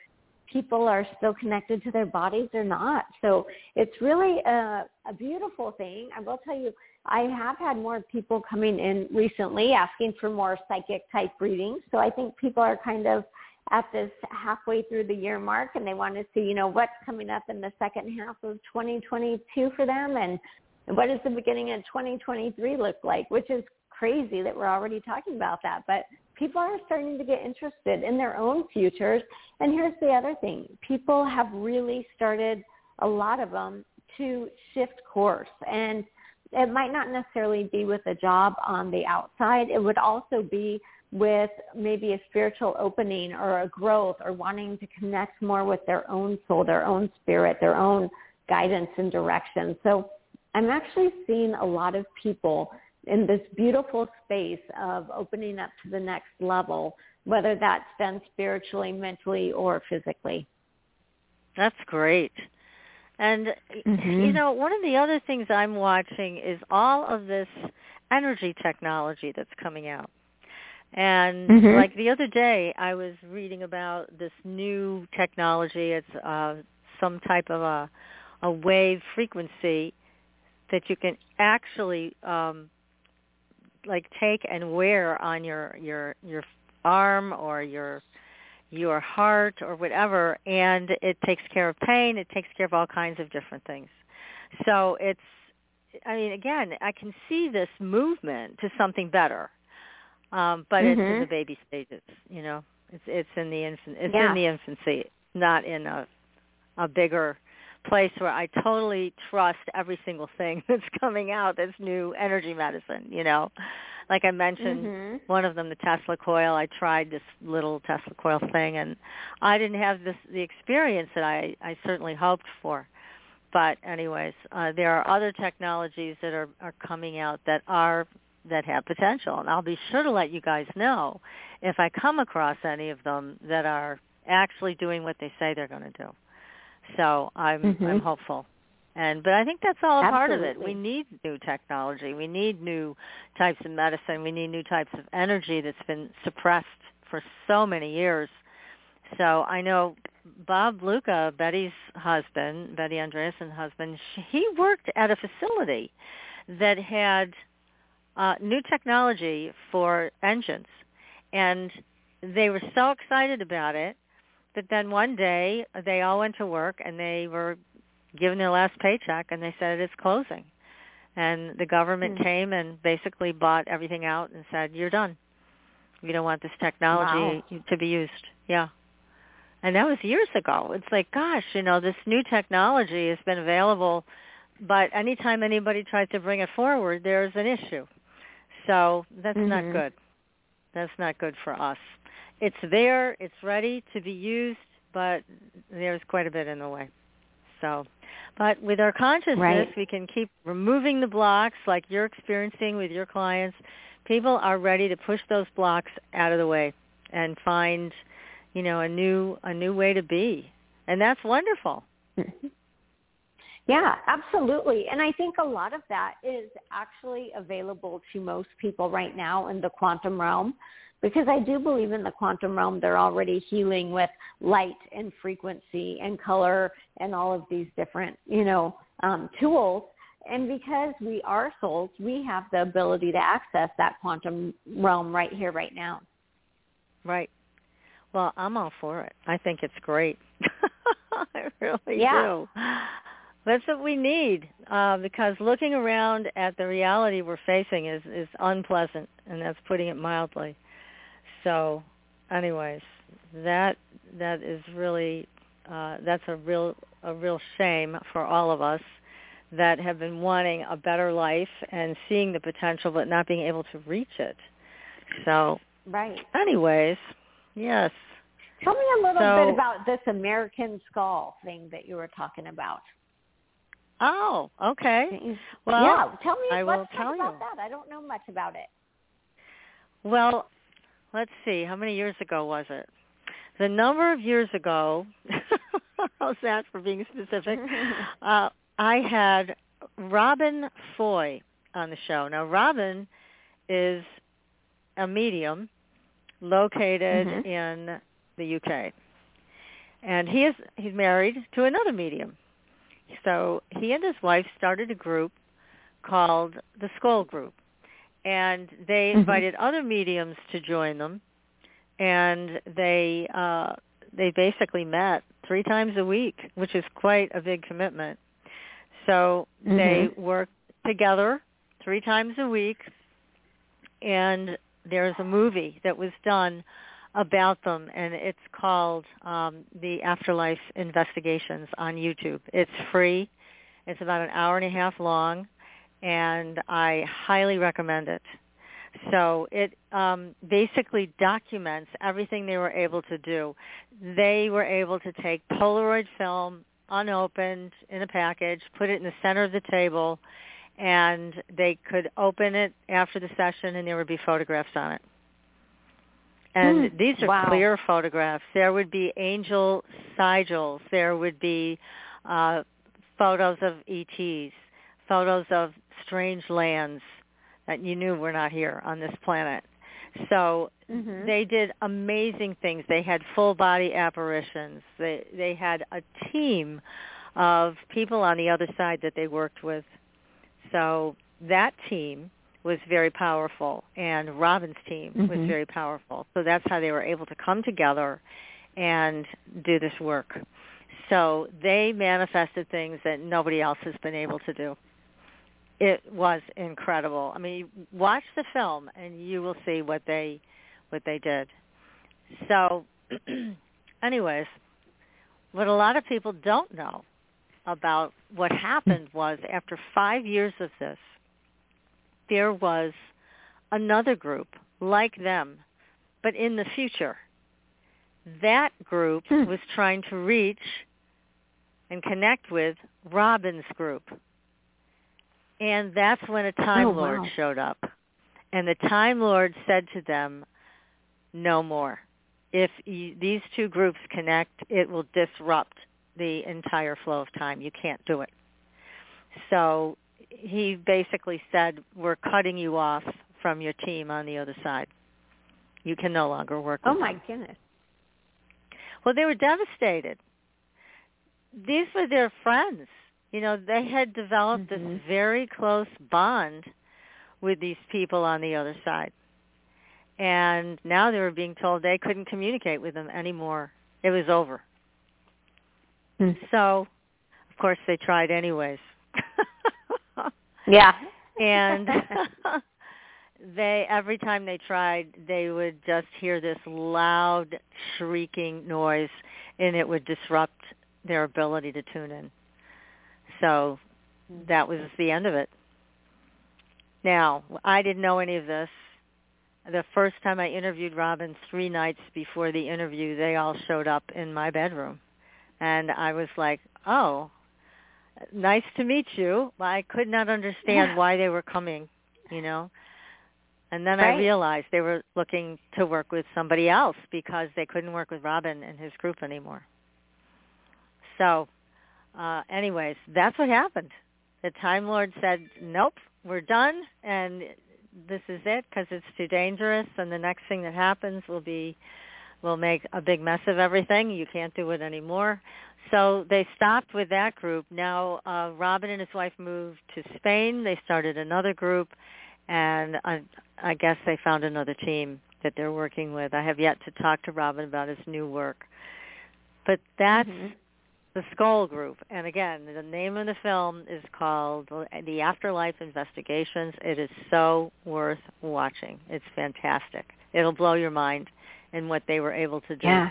[0.51, 3.05] people are still connected to their bodies or not.
[3.21, 6.09] So it's really a, a beautiful thing.
[6.15, 6.71] I will tell you,
[7.05, 11.79] I have had more people coming in recently asking for more psychic type readings.
[11.91, 13.23] So I think people are kind of
[13.71, 16.91] at this halfway through the year mark and they want to see, you know, what's
[17.05, 20.39] coming up in the second half of 2022 for them and
[20.87, 25.35] what does the beginning of 2023 look like, which is crazy that we're already talking
[25.35, 25.81] about that.
[25.87, 26.03] But
[26.35, 29.23] people are starting to get interested in their own futures.
[29.59, 30.67] And here's the other thing.
[30.87, 32.63] People have really started,
[32.99, 33.83] a lot of them,
[34.17, 35.49] to shift course.
[35.69, 36.03] And
[36.51, 39.69] it might not necessarily be with a job on the outside.
[39.69, 40.79] It would also be
[41.11, 46.09] with maybe a spiritual opening or a growth or wanting to connect more with their
[46.09, 48.09] own soul, their own spirit, their own
[48.49, 49.75] guidance and direction.
[49.83, 50.09] So
[50.53, 52.71] I'm actually seeing a lot of people
[53.07, 58.91] in this beautiful space of opening up to the next level, whether that's done spiritually,
[58.91, 60.47] mentally, or physically.
[61.55, 62.31] That's great.
[63.19, 63.47] And
[63.87, 64.09] mm-hmm.
[64.09, 67.47] you know, one of the other things I'm watching is all of this
[68.11, 70.09] energy technology that's coming out.
[70.93, 71.75] And mm-hmm.
[71.75, 75.91] like the other day, I was reading about this new technology.
[75.91, 76.55] It's uh,
[76.99, 77.89] some type of a,
[78.43, 79.93] a wave frequency
[80.71, 82.69] that you can actually um,
[83.85, 86.43] like take and wear on your your your
[86.83, 88.01] arm or your
[88.71, 92.87] your heart or whatever and it takes care of pain it takes care of all
[92.87, 93.87] kinds of different things
[94.65, 95.19] so it's
[96.05, 99.49] i mean again i can see this movement to something better
[100.35, 100.87] um but mm-hmm.
[100.87, 101.19] it's in mm-hmm.
[101.21, 104.29] the baby stages you know it's it's in the infant it's yeah.
[104.29, 106.07] in the infancy not in a
[106.77, 107.37] a bigger
[107.87, 113.07] place where I totally trust every single thing that's coming out that's new energy medicine,
[113.09, 113.51] you know.
[114.07, 115.17] Like I mentioned, mm-hmm.
[115.25, 118.95] one of them, the Tesla coil, I tried this little Tesla coil thing and
[119.41, 122.87] I didn't have this the experience that I, I certainly hoped for.
[123.51, 128.05] But anyways, uh, there are other technologies that are, are coming out that are
[128.49, 131.19] that have potential and I'll be sure to let you guys know
[131.61, 135.67] if I come across any of them that are actually doing what they say they're
[135.67, 136.15] going to do.
[136.97, 137.85] So I'm mm-hmm.
[137.85, 138.45] I'm hopeful.
[138.95, 140.11] And but I think that's all a Absolutely.
[140.11, 140.65] part of it.
[140.65, 142.13] We need new technology.
[142.13, 142.95] We need new
[143.37, 144.23] types of medicine.
[144.23, 146.67] We need new types of energy that's been suppressed
[147.09, 148.29] for so many years.
[149.17, 149.95] So I know
[150.47, 153.99] Bob Luca, Betty's husband, Betty Andreasson's husband,
[154.31, 155.91] he worked at a facility
[156.47, 157.33] that had
[158.17, 160.67] uh, new technology for engines,
[161.33, 161.71] and
[162.21, 163.97] they were so excited about it
[164.55, 167.57] that then one day they all went to work and they were
[168.17, 170.45] given their last paycheck and they said it's closing.
[171.17, 172.23] And the government mm-hmm.
[172.23, 175.17] came and basically bought everything out and said, you're done.
[176.01, 177.59] We don't want this technology wow.
[177.69, 178.11] to be used.
[178.47, 178.69] Yeah.
[179.63, 180.73] And that was years ago.
[180.75, 184.05] It's like, gosh, you know, this new technology has been available,
[184.61, 187.87] but anytime anybody tries to bring it forward, there's an issue.
[188.67, 189.49] So that's mm-hmm.
[189.49, 189.93] not good.
[190.73, 191.77] That's not good for us
[192.41, 194.59] it's there, it's ready to be used,
[194.93, 195.23] but
[195.71, 196.89] there's quite a bit in the way.
[197.61, 197.85] So,
[198.37, 199.77] but with our consciousness, right.
[199.77, 203.55] we can keep removing the blocks like you're experiencing with your clients.
[204.03, 206.73] People are ready to push those blocks out of the way
[207.11, 207.93] and find,
[208.53, 210.51] you know, a new a new way to be.
[210.87, 211.83] And that's wonderful.
[213.67, 214.85] Yeah, absolutely.
[214.91, 219.47] And I think a lot of that is actually available to most people right now
[219.47, 220.53] in the quantum realm
[221.01, 225.99] because I do believe in the quantum realm they're already healing with light and frequency
[226.01, 229.83] and color and all of these different, you know, um, tools.
[230.29, 235.31] And because we are souls, we have the ability to access that quantum realm right
[235.31, 236.01] here, right now.
[237.03, 237.29] Right.
[238.13, 239.13] Well, I'm all for it.
[239.27, 240.17] I think it's great.
[241.11, 242.21] I really yeah.
[242.23, 242.49] do.
[243.45, 248.27] That's what we need uh, because looking around at the reality we're facing is, is
[248.39, 250.55] unpleasant, and that's putting it mildly.
[251.43, 251.83] So,
[252.31, 252.81] anyways,
[253.43, 253.77] that
[254.17, 255.27] that is really
[255.71, 258.81] uh, that's a real a real shame for all of us
[259.51, 263.63] that have been wanting a better life and seeing the potential but not being able
[263.71, 264.35] to reach it.
[265.23, 266.19] So, right.
[266.33, 266.97] Anyways,
[267.53, 267.91] yes.
[268.63, 272.47] Tell me a little so, bit about this American Scole thing that you were talking
[272.47, 272.81] about.
[274.01, 275.37] Oh, okay.
[275.65, 276.11] Well, yeah.
[276.21, 276.47] Tell me.
[276.51, 277.39] I will tell about you.
[277.39, 277.61] that.
[277.61, 278.67] I don't know much about it.
[280.03, 280.49] Well,
[281.13, 282.87] let's see, how many years ago was it?
[283.57, 285.07] The number of years ago,
[286.19, 287.59] how's that for being specific?
[288.21, 289.55] uh, I had
[289.97, 291.41] Robin Foy
[291.73, 292.27] on the show.
[292.27, 293.07] Now, Robin
[293.69, 294.03] is
[294.97, 295.69] a medium
[296.41, 297.47] located mm-hmm.
[297.47, 297.99] in
[298.37, 298.93] the UK.
[300.03, 302.37] and he is he's married to another medium.
[303.23, 305.31] So he and his wife started a group
[306.03, 307.53] called the Scole Group,
[308.25, 309.19] and they Mm-hmm.
[309.19, 311.21] invited other mediums to join them,
[311.99, 313.73] and they uh,
[314.15, 318.19] they basically met three times a week, which is quite a big commitment.
[319.05, 320.17] So they Mhm.
[320.17, 320.49] work
[320.85, 321.41] together
[321.83, 322.77] three times a week,
[324.01, 324.57] and
[324.89, 326.63] there's a movie that was done
[327.15, 332.41] about them, and it's called um, The Afterlife Investigations on YouTube.
[332.53, 333.29] It's free.
[333.87, 335.47] It's about an hour and a half long,
[336.03, 338.21] and I highly recommend it.
[339.11, 343.55] So it um, basically documents everything they were able to do.
[344.15, 349.13] They were able to take Polaroid film, unopened in a package, put it in the
[349.21, 350.19] center of the table,
[350.77, 355.01] and they could open it after the session, and there would be photographs on it.
[356.55, 357.49] And Hmm, these are wow.
[357.49, 358.43] clear photographs.
[358.53, 359.83] There would be angel
[360.17, 360.79] sigils.
[360.89, 361.77] There would be
[362.23, 362.63] uh,
[363.17, 364.53] photos of ETs,
[365.07, 365.73] photos of
[366.05, 367.01] strange lands
[367.67, 369.63] that you knew were not here on this planet.
[370.29, 371.25] So Mhm.
[371.25, 372.85] they did amazing things.
[372.87, 374.81] They had full body apparitions.
[374.97, 376.81] They they had a team
[377.35, 379.83] of people on the other side that they worked with.
[380.71, 382.31] So that team
[382.65, 385.47] was very powerful and Robin's team was Mhm.
[385.47, 386.25] very powerful.
[386.33, 388.19] So that's how they were able to come together
[388.75, 389.27] and
[389.61, 390.37] do this work.
[391.07, 394.75] So they manifested things that nobody else has been able to do.
[395.79, 397.31] It was incredible.
[397.35, 400.41] I mean, watch the film and you will see what they
[400.89, 401.47] what they did.
[402.47, 402.85] So
[404.01, 404.47] anyways,
[405.51, 407.05] what a lot of people don't know
[407.67, 410.97] about what happened was after 5 years of this
[412.29, 412.93] there was
[413.71, 414.47] another group
[414.79, 415.59] like them
[416.25, 417.15] but in the future.
[418.41, 419.43] That group Hmm.
[419.43, 420.85] was trying to reach
[421.91, 422.75] and connect with
[423.11, 424.01] Robin's group.
[425.59, 427.29] And that's when a Time Oh, Lord wow.
[427.35, 427.77] showed up.
[428.53, 430.45] And the Time Lord said to them,
[431.33, 431.99] no more.
[432.51, 435.77] If you, these two groups connect, it will disrupt
[436.17, 437.61] the entire flow of time.
[437.61, 438.31] You can't do it.
[439.51, 439.95] So
[440.37, 443.03] he basically said, we're cutting you off
[443.41, 444.87] from your team on the other side.
[445.83, 447.21] You can no longer work with Oh my them.
[447.27, 447.57] goodness.
[449.03, 450.17] Well, they were devastated.
[451.53, 452.87] These were their friends.
[453.31, 455.01] You know, they had developed this Mhm.
[455.07, 456.65] very close bond
[457.41, 459.13] with these people on the other side.
[460.17, 463.71] And now they were being told they couldn't communicate with them anymore.
[464.03, 464.61] It was over.
[466.17, 466.31] Hmm.
[466.49, 466.87] So,
[467.49, 468.79] of course, they tried anyways.
[470.67, 470.93] Yeah.
[471.39, 471.87] and
[473.55, 477.59] they every time they tried they would just hear this loud
[477.97, 479.09] shrieking noise
[479.59, 480.61] and it would disrupt
[481.03, 482.31] their ability to tune in.
[483.39, 483.79] So
[484.31, 484.47] mm.
[484.47, 485.49] that was the end of it.
[487.03, 488.69] Now i didn't know any of this.
[489.71, 494.03] The first time i interviewed robin three nights before the interview they all showed up
[494.15, 494.99] in my bedroom.
[495.59, 497.29] And i was like oh
[498.31, 499.51] nice to meet you.
[499.59, 501.87] I could not understand why they were coming,
[502.31, 502.69] you know.
[503.71, 507.91] And then I realized they were looking to work with somebody else because they couldn't
[507.91, 509.65] work with Robin and his group anymore.
[511.17, 511.47] So,
[512.17, 513.91] uh anyways, that's what happened.
[514.43, 517.43] The Time Lord said, "Nope, we're done and
[518.07, 521.75] this is it because it's too dangerous and the next thing that happens will be
[522.41, 524.09] we'll make a big mess of everything.
[524.09, 525.41] You can't do it anymore."
[525.91, 527.65] So they stopped with that group.
[527.69, 530.63] Now uh, Robin and his wife moved to Spain.
[530.63, 531.89] They started another group,
[532.47, 533.21] and I,
[533.61, 536.33] I guess they found another team that they're working with.
[536.33, 538.65] I have yet to talk to Robin about his new work,
[539.67, 540.53] but that's Mhm.
[541.13, 541.97] the Scole Group.
[542.09, 544.67] And again, the name of the film is called
[545.05, 546.73] The Afterlife Investigations.
[546.81, 548.99] It is so worth watching.
[549.09, 550.13] It's fantastic.
[550.33, 551.29] It'll blow your mind
[551.73, 552.87] in what they were able to do.
[552.87, 553.09] Yeah.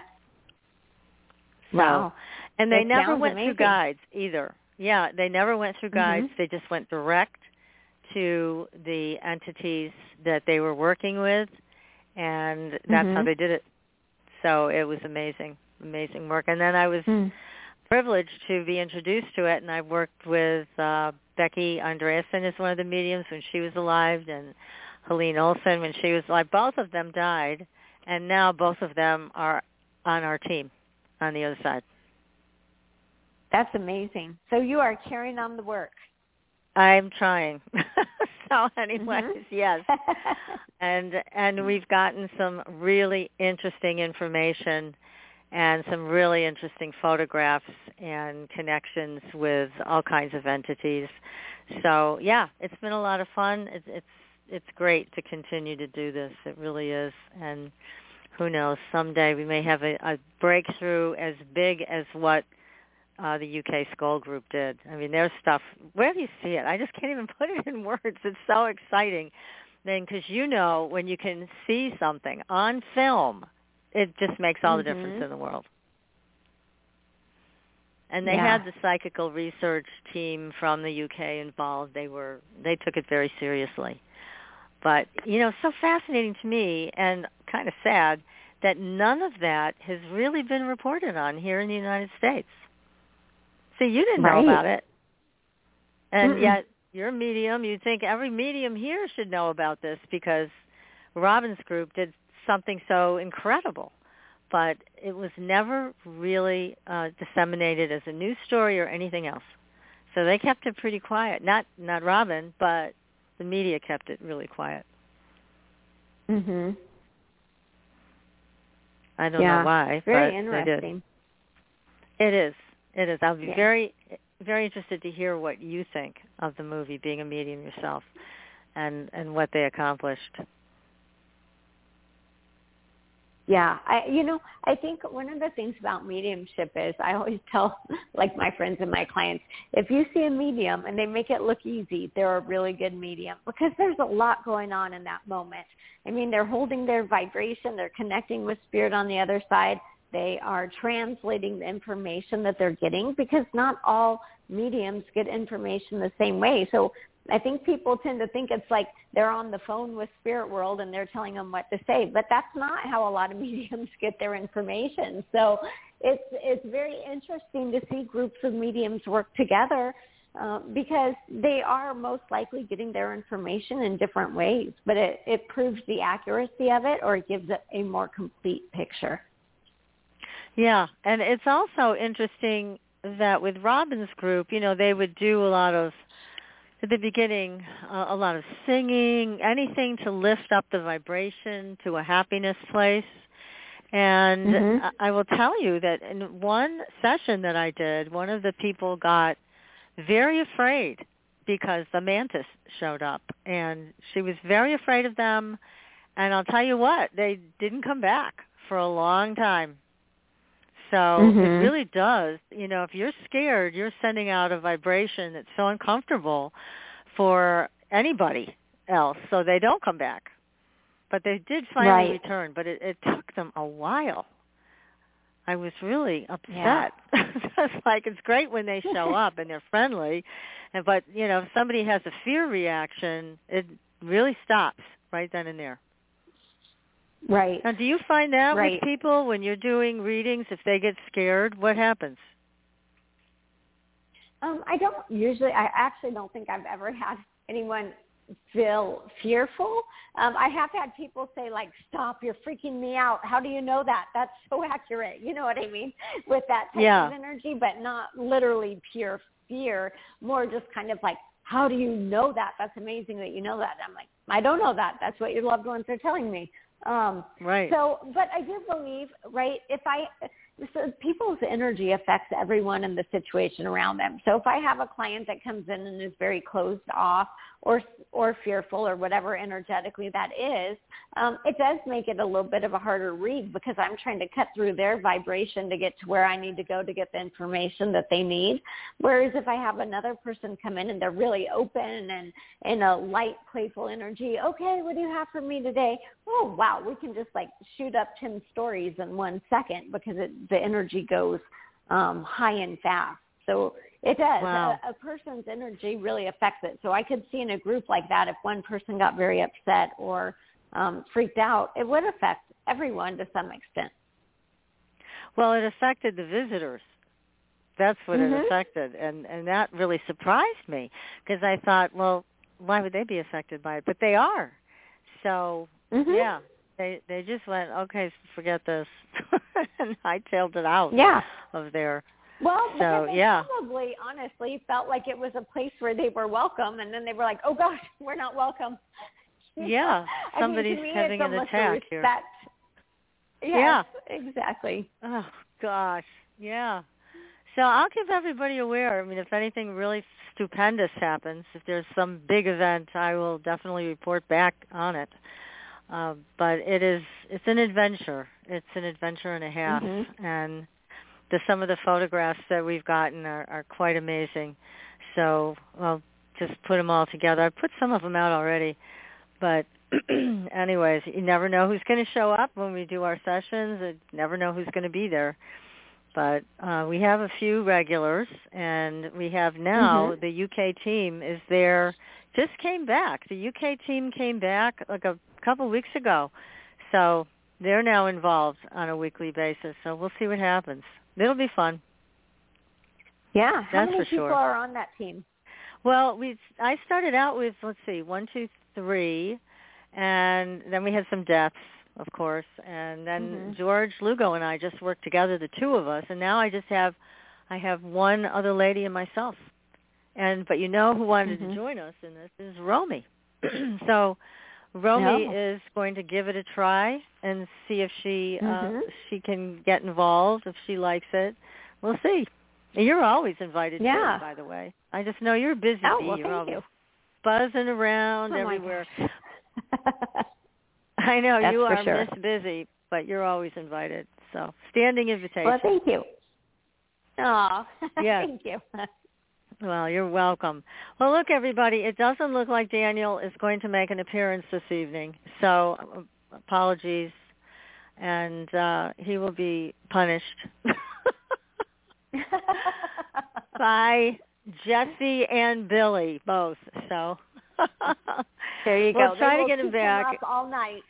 [1.73, 2.13] So, Wow.
[2.59, 3.55] And they never went amazing.
[3.57, 4.55] through guides either.
[4.79, 6.29] Yeah, they never went through guides.
[6.29, 6.37] Mhm.
[6.37, 7.41] They just went direct
[8.13, 9.93] to the entities
[10.25, 11.49] that they were working with,
[12.17, 13.25] and that's how Mhm.
[13.25, 13.65] they did it.
[14.43, 16.49] So it was amazing, amazing work.
[16.49, 17.29] And then I was Hmm.
[17.89, 22.71] privileged to be introduced to it, and I worked with uh, Becky Andreasson as one
[22.71, 24.55] of the mediums when she was alive, and
[25.07, 26.51] Helene Olsen when she was alive.
[26.51, 27.67] Both of them died,
[28.07, 29.63] and now both of them are
[30.05, 30.71] on our team
[31.21, 31.83] on the other side.
[33.55, 34.37] That's amazing.
[34.51, 35.93] So you are carrying on the work.
[36.75, 37.61] I'm trying.
[38.49, 39.45] so anyways, Mhm.
[39.51, 39.81] yes.
[40.81, 44.95] And and we've gotten some really interesting information
[45.53, 47.65] and some really interesting photographs
[47.99, 51.09] and connections with all kinds of entities.
[51.85, 53.69] So yeah, it's been a lot of fun.
[53.73, 54.07] It's it's
[54.49, 56.33] it's great to continue to do this.
[56.45, 57.71] It really is, and
[58.37, 58.77] who knows?
[58.91, 62.45] Someday we may have a, a breakthrough as big as what
[63.19, 64.79] uh, the UK Scole Group did.
[64.91, 65.63] I mean, their stuff.
[65.93, 66.67] Where do you see it?
[66.67, 68.01] I just can't even put it in words.
[68.05, 69.31] It's so exciting.
[69.85, 73.45] Then, because you know, when you can see something on film,
[73.93, 74.89] it just makes all mm-hmm.
[74.89, 75.67] the difference in the world.
[78.11, 78.59] And they Yeah.
[78.59, 81.95] had the psychical research team from the UK involved.
[81.95, 84.01] They were they took it very seriously.
[84.83, 88.23] But you know, so fascinating to me and kind of sad
[88.63, 92.49] that none of that has really been reported on here in the United States.
[93.79, 94.85] See, you didn't know about it.
[96.13, 96.43] And Mm-mm.
[96.43, 97.65] yet you're a medium.
[97.65, 100.49] You'd think every medium here should know about this because
[101.15, 102.13] Robin's group did
[102.47, 103.93] something so incredible.
[104.51, 109.43] But it was never really uh, disseminated as a news story or anything else.
[110.15, 111.43] So they kept it pretty quiet.
[111.43, 112.95] Not not Robin, but
[113.39, 114.87] the media kept it really quiet.
[116.31, 116.77] Mhm.
[119.19, 119.59] I don't Yeah.
[119.59, 120.85] know why, Very but they did.
[120.85, 121.03] interesting.
[122.21, 122.55] It is.
[122.95, 123.19] It is.
[123.23, 123.57] I'll be Yeah.
[123.57, 123.95] very
[124.41, 128.05] very interested to hear what you think of the movie being a medium yourself
[128.75, 130.39] and and what they accomplished.
[133.47, 137.41] Yeah, I you know, I think one of the things about mediumship is I always
[137.53, 137.79] tell
[138.15, 141.43] like my friends and my clients, if you see a medium and they make it
[141.43, 145.21] look easy, they're a really good medium because there's a lot going on in that
[145.27, 145.67] moment.
[146.07, 149.81] I mean, they're holding their vibration, they're connecting with spirit on the other side.
[150.15, 156.13] They are translating the information that they're getting because not all mediums get information the
[156.19, 156.69] same way.
[156.71, 156.93] So
[157.33, 160.81] I think people tend to think it's like they're on the phone with spirit world
[160.81, 163.89] and they're telling them what to say, but that's not how a lot of mediums
[164.01, 165.25] get their information.
[165.33, 165.59] So
[166.01, 169.93] it's it's very interesting to see groups of mediums work together
[170.41, 175.49] uh, because they are most likely getting their information in different ways, but it, it
[175.49, 179.21] proves the accuracy of it or it gives it a more complete picture.
[180.57, 182.79] Yeah, and it's also interesting
[183.19, 185.93] that with Robin's group, you know, they would do a lot of
[186.83, 191.97] at the beginning uh, a lot of singing, anything to lift up the vibration to
[191.97, 193.05] a happiness place.
[193.93, 194.83] And Mhm.
[194.83, 198.53] I I will tell you that in one session that I did, one of the
[198.55, 199.37] people got
[199.99, 201.05] very afraid
[201.47, 202.47] because the mantis
[202.81, 205.59] showed up and she was very afraid of them
[206.17, 209.79] and I'll tell you what, they didn't come back for a long time.
[210.95, 211.59] So it Mhm.
[211.59, 216.53] really does, you know, if you're scared, you're sending out a vibration that's so uncomfortable
[217.17, 218.57] for anybody
[218.89, 220.31] else, so they don't come back.
[221.11, 222.13] But they did finally Right.
[222.13, 224.27] return, but it, it took them a while.
[225.47, 226.85] I was really Yeah.
[226.85, 226.95] upset.
[227.13, 230.25] it's like it's great when they show up and they're friendly,
[230.75, 233.67] and but you know, if somebody has a fear reaction, it
[234.03, 234.83] really stops
[235.13, 235.81] right then and there.
[237.29, 237.63] Right.
[237.65, 238.73] Now, do you find that Right.
[238.75, 242.19] with people when you're doing readings, if they get scared, what happens?
[244.43, 245.53] Um, I don't usually.
[245.53, 247.17] I actually don't think I've ever had
[247.49, 247.95] anyone
[248.53, 249.83] feel fearful.
[250.17, 252.23] Um, I have had people say like, "Stop!
[252.23, 254.07] You're freaking me out." How do you know that?
[254.13, 255.21] That's so accurate.
[255.21, 255.93] You know what I mean
[256.27, 257.07] with that type Yeah.
[257.07, 259.93] of energy, but not literally pure fear.
[260.21, 262.53] More just kind of like, "How do you know that?
[262.59, 264.99] That's amazing that you know that." I'm like, "I don't know that.
[265.01, 266.51] That's what your loved ones are telling me."
[266.87, 267.71] Um, Right.
[267.71, 270.05] so, but I do believe, right, if I,
[270.73, 274.19] so people's energy affects everyone in the situation around them.
[274.25, 277.29] So if I have a client that comes in and is very closed off
[277.63, 277.83] or,
[278.13, 280.77] or fearful or whatever energetically that is,
[281.17, 284.19] um, it does make it a little bit of a harder read because I'm trying
[284.21, 287.11] to cut through their vibration to get to where I need to go to get
[287.13, 288.63] the information that they need.
[288.99, 292.33] Whereas if I have another person come in and they're really open and
[292.65, 295.99] in a light, playful energy, okay, what do you have for me today?
[296.29, 300.44] Oh, wow, we can just like shoot up 10 stories in one second because it,
[300.51, 301.41] the energy goes
[301.91, 303.19] um, high and fast.
[303.47, 304.43] So it does.
[304.43, 304.79] Wow.
[304.85, 306.79] A, a person's energy really affects it.
[306.83, 309.91] So I could see in a group like that, if one person got very upset
[309.99, 310.35] or
[310.73, 313.93] um, freaked out, it would affect everyone to some extent.
[315.37, 316.83] Well, it affected the visitors.
[317.77, 318.33] That's what Mhm.
[318.33, 320.91] it affected, and and that really surprised me
[321.25, 322.25] because I thought, well,
[322.59, 323.85] why would they be affected by it?
[323.85, 324.53] But they are.
[325.25, 326.15] So Mhm.
[326.15, 326.41] yeah,
[326.79, 328.87] they they just went, okay, forget this,
[329.79, 331.23] and I tailed it out Yeah.
[331.53, 332.03] of there.
[332.41, 333.45] Well, So, they yeah.
[333.45, 337.13] probably honestly felt like it was a place where they were welcome, and then they
[337.13, 338.79] were like, "Oh gosh, we're not welcome."
[339.57, 340.05] Yeah,
[340.35, 342.03] I mean, somebody's to me, having an attack here.
[343.41, 344.91] Yes, yeah, exactly.
[345.05, 345.25] Oh
[345.63, 346.05] gosh,
[346.41, 346.83] yeah.
[347.55, 349.01] So I'll keep everybody aware.
[349.01, 350.03] I mean, if anything really
[350.35, 355.09] stupendous happens, if there's some big event, I will definitely report back on it.
[355.95, 358.27] Uh, but it is it's an adventure.
[358.49, 360.27] It's an adventure and a half, mm-hmm.
[360.27, 360.67] and
[361.31, 364.57] the some of the photographs that we've gotten are, are quite amazing.
[365.15, 366.03] So I'll
[366.37, 367.43] just put them all together.
[367.43, 368.77] I put some of them out already,
[369.41, 369.67] but
[370.53, 373.79] anyways, you never know who's going to show up when we do our sessions.
[373.81, 375.37] You never know who's going to be there.
[376.13, 380.21] But uh, we have a few regulars, and we have now mm-hmm.
[380.21, 381.95] the UK team is there.
[382.35, 383.29] Just came back.
[383.29, 386.31] The UK team came back like a couple weeks ago,
[386.93, 387.27] so
[387.61, 389.75] they're now involved on a weekly basis.
[389.85, 390.83] So we'll see what happens.
[391.17, 391.81] It'll be fun.
[393.33, 394.33] Yeah, how That's many for people sure.
[394.33, 395.25] are on that team?
[395.83, 399.39] Well, we I started out with let's see, one, two, three,
[399.93, 401.57] and then we had some deaths,
[401.99, 403.53] of course, and then mm-hmm.
[403.55, 406.67] George Lugo and I just worked together, the two of us, and now I just
[406.69, 406.95] have
[407.51, 409.35] I have one other lady and myself.
[410.17, 411.51] And but you know who wanted mm-hmm.
[411.51, 413.05] to join us in this is Romy.
[413.87, 414.17] so
[414.75, 415.33] Romy No.
[415.33, 418.81] is going to give it a try and see if she uh, Mhm.
[419.09, 421.35] she can get involved if she likes it.
[421.81, 422.27] We'll see.
[422.73, 424.19] You're always invited Yeah.
[424.19, 424.75] too, by the way.
[424.93, 426.63] I just know you're busy Oh, well, you're thank always you.
[427.23, 428.85] buzzing around Oh, everywhere.
[430.99, 432.07] I know That's you are sure.
[432.07, 434.09] Miss Busy, but you're always invited.
[434.33, 435.45] So standing invitation.
[435.45, 436.03] well, thank you.
[437.19, 437.65] Oh,
[438.03, 438.27] Yes.
[438.43, 438.61] thank you.
[439.61, 440.63] Well, you're welcome.
[440.99, 444.63] Well, look, everybody, it doesn't look like Daniel is going to make an appearance this
[444.71, 445.17] evening.
[445.41, 446.01] So uh,
[446.37, 447.11] apologies,
[447.99, 450.25] and uh, he will be punished
[453.59, 454.19] by
[454.67, 456.59] Jesse and Billy both.
[456.89, 457.17] So
[458.65, 459.09] there you go.
[459.11, 460.19] We'll try They to get him back.
[460.27, 460.83] all night.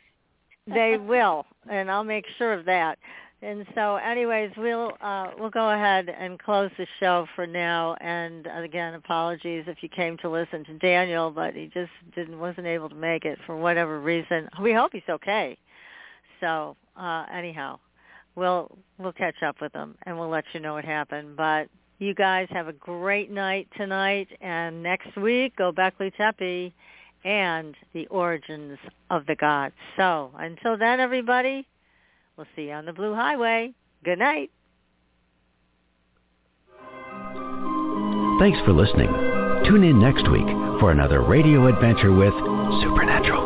[0.67, 2.97] they will, and I'll make sure of that.
[3.41, 7.95] And so, anyways, we'll uh, we'll go ahead and close the show for now.
[8.01, 12.39] And uh, again, apologies if you came to listen to Daniel, but he just didn't
[12.39, 14.49] wasn't able to make it for whatever reason.
[14.61, 15.57] We hope he's okay.
[16.39, 17.79] So uh, anyhow,
[18.35, 21.35] we'll we'll catch up with him and we'll let you know what happened.
[21.35, 21.67] But
[21.99, 26.73] you guys have a great night tonight, and next week, Göbekli Tepe
[27.23, 28.77] and the origins
[29.09, 29.75] of the gods.
[29.97, 31.65] So until then, everybody,
[32.37, 33.73] we'll see you on the Blue Highway.
[34.03, 34.51] Good night.
[38.39, 39.07] Thanks for listening.
[39.65, 40.47] Tune in next week
[40.79, 42.33] for another radio adventure with
[42.83, 43.44] Supernatural.